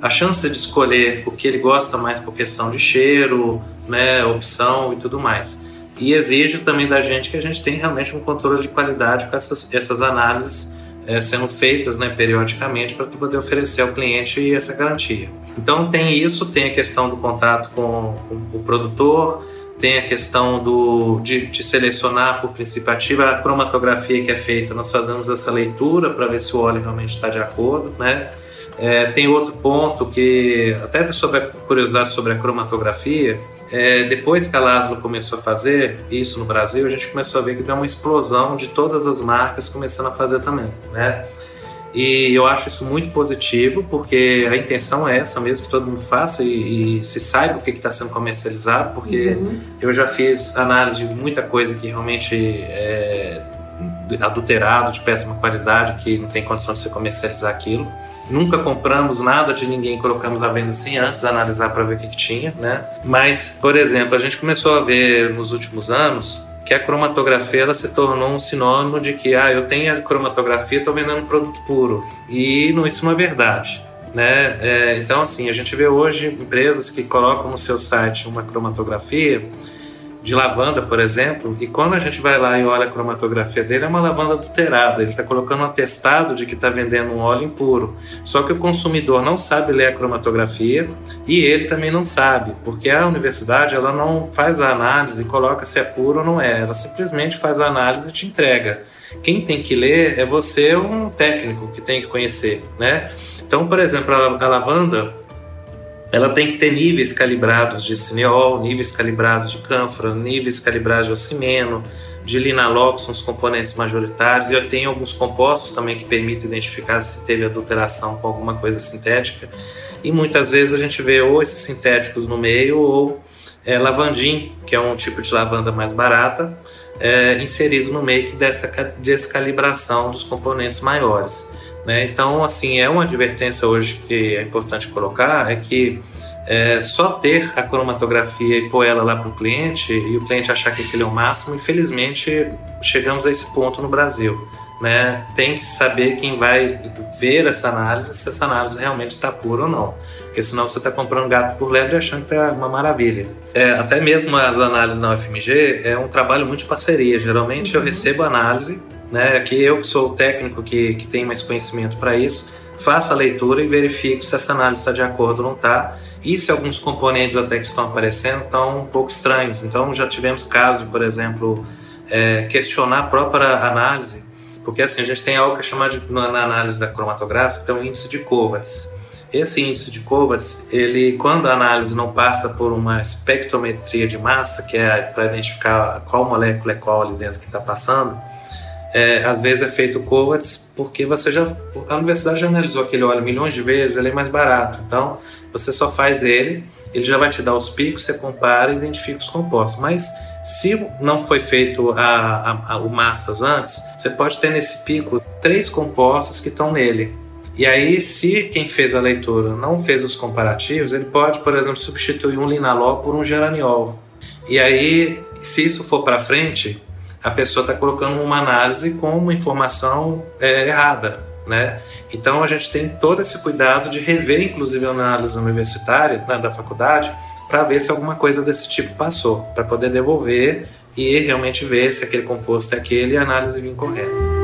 [0.00, 4.92] a chance de escolher o que ele gosta mais por questão de cheiro, né, opção
[4.92, 5.60] e tudo mais
[5.98, 9.36] e exige também da gente que a gente tenha realmente um controle de qualidade com
[9.36, 10.76] essas, essas análises
[11.06, 15.28] é, sendo feitas né, periodicamente para poder oferecer ao cliente essa garantia.
[15.56, 19.44] Então tem isso, tem a questão do contato com, com o produtor,
[19.78, 24.74] tem a questão do, de, de, selecionar por princípio ativo a cromatografia que é feita.
[24.74, 28.30] Nós fazemos essa leitura para ver se o óleo realmente está de acordo, né?
[28.78, 33.38] É, tem outro ponto que, até sobre a curiosidade sobre a cromatografia,
[33.72, 37.44] é, depois que a Laszlo começou a fazer isso no Brasil, a gente começou a
[37.44, 41.22] ver que deu uma explosão de todas as marcas começando a fazer também, né?
[41.94, 46.00] E eu acho isso muito positivo, porque a intenção é essa mesmo, que todo mundo
[46.00, 49.60] faça e, e se saiba o que está sendo comercializado, porque uhum.
[49.80, 53.42] eu já fiz análise de muita coisa que realmente é
[54.20, 57.90] adulterado, de péssima qualidade, que não tem condição de se comercializar aquilo.
[58.30, 62.08] Nunca compramos nada de ninguém, colocamos à venda sem antes analisar para ver o que,
[62.08, 62.84] que tinha, né?
[63.04, 67.74] Mas, por exemplo, a gente começou a ver nos últimos anos que a cromatografia ela
[67.74, 72.04] se tornou um sinônimo de que ah, eu tenho a cromatografia, estou vendendo produto puro.
[72.28, 73.82] E não, isso não é verdade.
[74.14, 74.58] Né?
[74.60, 79.42] É, então, assim, a gente vê hoje empresas que colocam no seu site uma cromatografia
[80.22, 83.84] de lavanda, por exemplo, e quando a gente vai lá e olha a cromatografia dele,
[83.84, 85.02] é uma lavanda adulterada.
[85.02, 87.96] Ele está colocando um atestado de que está vendendo um óleo impuro.
[88.24, 90.88] Só que o consumidor não sabe ler a cromatografia
[91.26, 95.64] e ele também não sabe, porque a universidade ela não faz a análise e coloca
[95.64, 96.60] se é puro ou não é.
[96.60, 98.82] Ela simplesmente faz a análise e te entrega.
[99.22, 103.10] Quem tem que ler é você, um técnico que tem que conhecer, né?
[103.52, 105.14] Então, por exemplo, a lavanda
[106.12, 111.12] ela tem que ter níveis calibrados de cineol, níveis calibrados de cânfora, níveis calibrados de
[111.12, 111.82] ocimeno,
[112.22, 117.00] de linalool, que são os componentes majoritários, e tem alguns compostos também que permitem identificar
[117.00, 119.48] se teve adulteração com alguma coisa sintética.
[120.04, 123.24] E muitas vezes a gente vê ou esses sintéticos no meio ou
[123.64, 126.56] é, lavandim, que é um tipo de lavanda mais barata,
[127.00, 131.48] é, inserido no meio que dessa descalibração dos componentes maiores.
[131.84, 132.04] Né?
[132.04, 136.00] Então, assim, é uma advertência hoje que é importante colocar, é que
[136.46, 140.50] é, só ter a cromatografia e pôr ela lá para o cliente e o cliente
[140.50, 142.46] achar que aquilo é o máximo, infelizmente
[142.82, 144.48] chegamos a esse ponto no Brasil.
[144.80, 145.24] Né?
[145.36, 146.80] Tem que saber quem vai
[147.20, 149.94] ver essa análise, se essa análise realmente está pura ou não.
[150.24, 153.28] Porque senão você está comprando gato por lebre achando que é uma maravilha.
[153.54, 157.20] É, até mesmo as análises na UFMG é um trabalho muito de parceria.
[157.20, 157.80] Geralmente uhum.
[157.80, 159.38] eu recebo análise né?
[159.40, 163.16] Que eu que sou o técnico que, que tem mais conhecimento para isso, faça a
[163.16, 165.98] leitura e verifique se essa análise está de acordo ou não está.
[166.24, 169.62] E se alguns componentes até que estão aparecendo estão um pouco estranhos.
[169.62, 171.64] Então já tivemos casos, por exemplo,
[172.08, 174.24] é, questionar a própria análise,
[174.64, 177.84] porque assim a gente tem algo que é chamado de, na análise da cromatográfica, um
[177.84, 178.92] índice de Kovacs.
[179.32, 184.62] Esse índice de Kovacs, ele, quando a análise não passa por uma espectrometria de massa,
[184.62, 188.16] que é para identificar qual molécula é qual ali dentro que está passando,
[188.92, 191.56] é, às vezes é feito COVADS porque você já
[191.88, 194.78] a universidade já analisou aquele óleo milhões de vezes, ele é mais barato.
[194.86, 195.18] Então
[195.52, 199.18] você só faz ele, ele já vai te dar os picos, você compara e identifica
[199.18, 199.80] os compostos.
[199.80, 200.12] Mas
[200.44, 202.04] se não foi feito a,
[202.68, 207.14] a, a, o massas antes, você pode ter nesse pico três compostos que estão nele.
[207.56, 211.76] E aí, se quem fez a leitura não fez os comparativos, ele pode, por exemplo,
[211.76, 213.98] substituir um linalol por um geraniol.
[214.48, 216.82] E aí, se isso for para frente,
[217.22, 221.20] a pessoa está colocando uma análise com uma informação é, errada.
[221.46, 221.80] Né?
[222.12, 226.52] Então a gente tem todo esse cuidado de rever, inclusive, a análise universitária né, da
[226.52, 227.12] faculdade
[227.48, 232.04] para ver se alguma coisa desse tipo passou, para poder devolver e realmente ver se
[232.04, 234.41] aquele composto é aquele e a análise vir correta.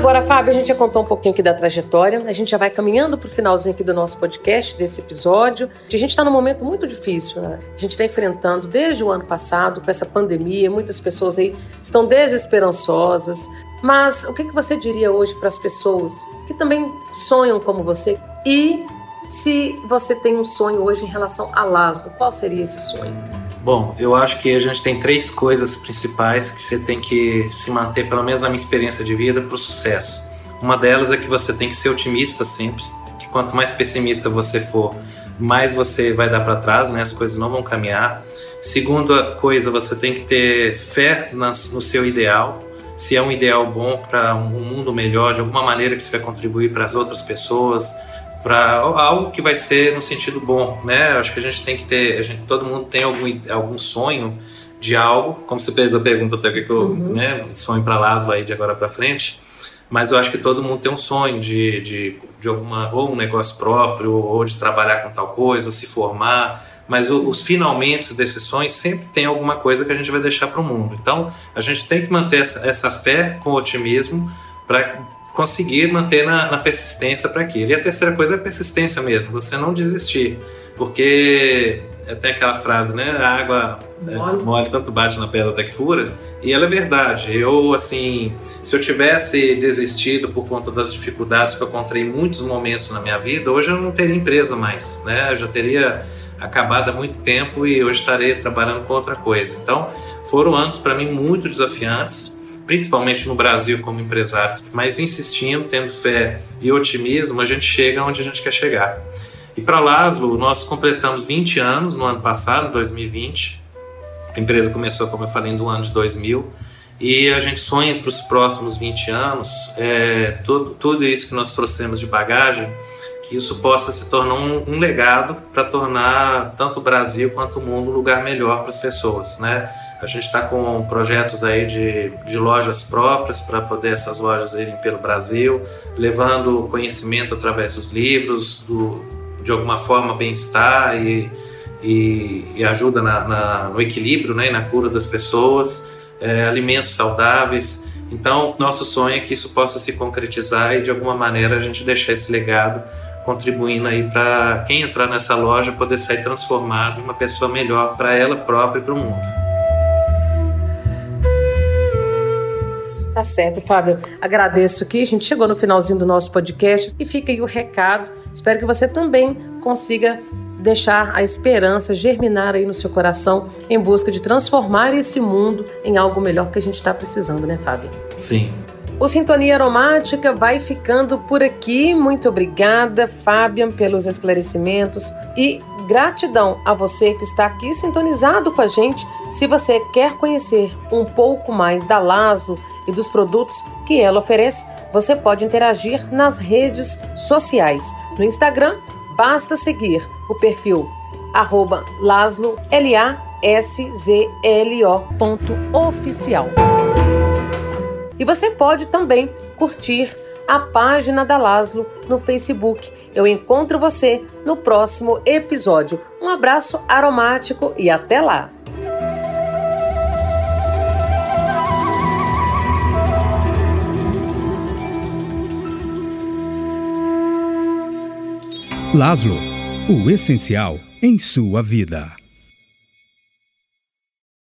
[0.00, 2.70] Agora, Fábio, a gente já contou um pouquinho aqui da trajetória, a gente já vai
[2.70, 5.68] caminhando para o finalzinho aqui do nosso podcast, desse episódio.
[5.86, 7.58] A gente está num momento muito difícil, né?
[7.74, 12.06] A gente está enfrentando desde o ano passado, com essa pandemia, muitas pessoas aí estão
[12.06, 13.46] desesperançosas.
[13.82, 18.18] Mas o que, que você diria hoje para as pessoas que também sonham como você?
[18.46, 18.86] E
[19.28, 23.49] se você tem um sonho hoje em relação a Laszlo, qual seria esse sonho?
[23.62, 27.70] Bom, eu acho que a gente tem três coisas principais que você tem que se
[27.70, 30.28] manter, pelo menos na minha experiência de vida, para o sucesso.
[30.62, 32.82] Uma delas é que você tem que ser otimista sempre,
[33.18, 34.94] que quanto mais pessimista você for,
[35.38, 37.02] mais você vai dar para trás, né?
[37.02, 38.22] As coisas não vão caminhar.
[38.62, 42.60] Segunda coisa, você tem que ter fé no seu ideal.
[42.96, 46.20] Se é um ideal bom para um mundo melhor, de alguma maneira que você vai
[46.20, 47.94] contribuir para as outras pessoas,
[48.42, 51.08] para algo que vai ser no sentido bom, né?
[51.12, 54.38] Acho que a gente tem que ter, a gente, todo mundo tem algum, algum sonho
[54.80, 57.12] de algo, como você fez a pergunta até que eu, uhum.
[57.12, 59.40] né, sonho para Lázaro aí de agora para frente,
[59.90, 63.16] mas eu acho que todo mundo tem um sonho de, de, de alguma ou um
[63.16, 68.42] negócio próprio ou de trabalhar com tal coisa, ou se formar, mas os finalmente desses
[68.42, 70.96] sonhos sempre tem alguma coisa que a gente vai deixar para o mundo.
[71.00, 74.30] Então a gente tem que manter essa, essa fé com otimismo
[74.66, 74.98] para
[75.34, 77.70] conseguir manter na, na persistência para aquilo.
[77.70, 80.38] E a terceira coisa é a persistência mesmo, você não desistir.
[80.76, 81.82] Porque
[82.20, 83.10] tem aquela frase, né?
[83.10, 84.40] A água é, mole.
[84.40, 86.12] É, mole tanto bate na pedra até que fura.
[86.42, 87.36] E ela é verdade.
[87.36, 88.32] Eu, assim,
[88.64, 93.00] se eu tivesse desistido por conta das dificuldades que eu encontrei em muitos momentos na
[93.00, 95.32] minha vida, hoje eu não teria empresa mais, né?
[95.32, 96.06] Eu já teria
[96.40, 99.56] acabado há muito tempo e hoje estarei trabalhando com outra coisa.
[99.62, 99.90] Então,
[100.30, 102.39] foram anos para mim muito desafiantes
[102.70, 108.20] principalmente no Brasil como empresário, mas insistindo, tendo fé e otimismo, a gente chega onde
[108.20, 108.96] a gente quer chegar.
[109.56, 113.60] E para Laszlo, nós completamos 20 anos no ano passado, 2020.
[114.36, 116.48] A empresa começou, como eu falei, no ano de 2000.
[117.00, 121.52] E a gente sonha para os próximos 20 anos é, tudo, tudo isso que nós
[121.52, 122.72] trouxemos de bagagem,
[123.30, 127.62] que isso possa se tornar um, um legado para tornar tanto o Brasil quanto o
[127.62, 129.70] mundo um lugar melhor para as pessoas, né?
[130.02, 134.74] A gente está com projetos aí de, de lojas próprias para poder essas lojas irem
[134.78, 135.62] pelo Brasil,
[135.96, 139.00] levando conhecimento através dos livros, do,
[139.44, 141.30] de alguma forma bem-estar e,
[141.84, 145.88] e, e, ajuda na, na, no equilíbrio né, e na cura das pessoas,
[146.20, 147.84] é, alimentos saudáveis.
[148.10, 151.84] Então, nosso sonho é que isso possa se concretizar e de alguma maneira a gente
[151.84, 152.82] deixar esse legado
[153.30, 158.12] contribuindo aí para quem entrar nessa loja poder sair transformado em uma pessoa melhor para
[158.12, 159.40] ela própria e para o mundo.
[163.14, 163.98] Tá certo, Fábio.
[164.20, 165.02] Agradeço aqui.
[165.02, 168.10] A gente chegou no finalzinho do nosso podcast e fica aí o recado.
[168.34, 170.20] Espero que você também consiga
[170.58, 175.96] deixar a esperança germinar aí no seu coração em busca de transformar esse mundo em
[175.96, 177.90] algo melhor que a gente está precisando, né, Fábio?
[178.16, 178.50] Sim.
[179.00, 181.94] O Sintonia Aromática vai ficando por aqui.
[181.94, 188.66] Muito obrigada, Fabian, pelos esclarecimentos e gratidão a você que está aqui sintonizado com a
[188.66, 189.06] gente.
[189.30, 194.66] Se você quer conhecer um pouco mais da Laszlo e dos produtos que ela oferece,
[194.92, 197.82] você pode interagir nas redes sociais.
[198.18, 198.76] No Instagram,
[199.16, 200.86] basta seguir o perfil
[201.32, 202.58] arroba Laszlo,
[205.18, 206.50] ponto oficial.
[208.20, 210.14] E você pode também curtir
[210.46, 212.92] a página da Laszlo no Facebook.
[213.14, 215.98] Eu encontro você no próximo episódio.
[216.20, 218.50] Um abraço aromático e até lá!
[228.92, 229.36] Laszlo,
[229.88, 232.19] o essencial em sua vida.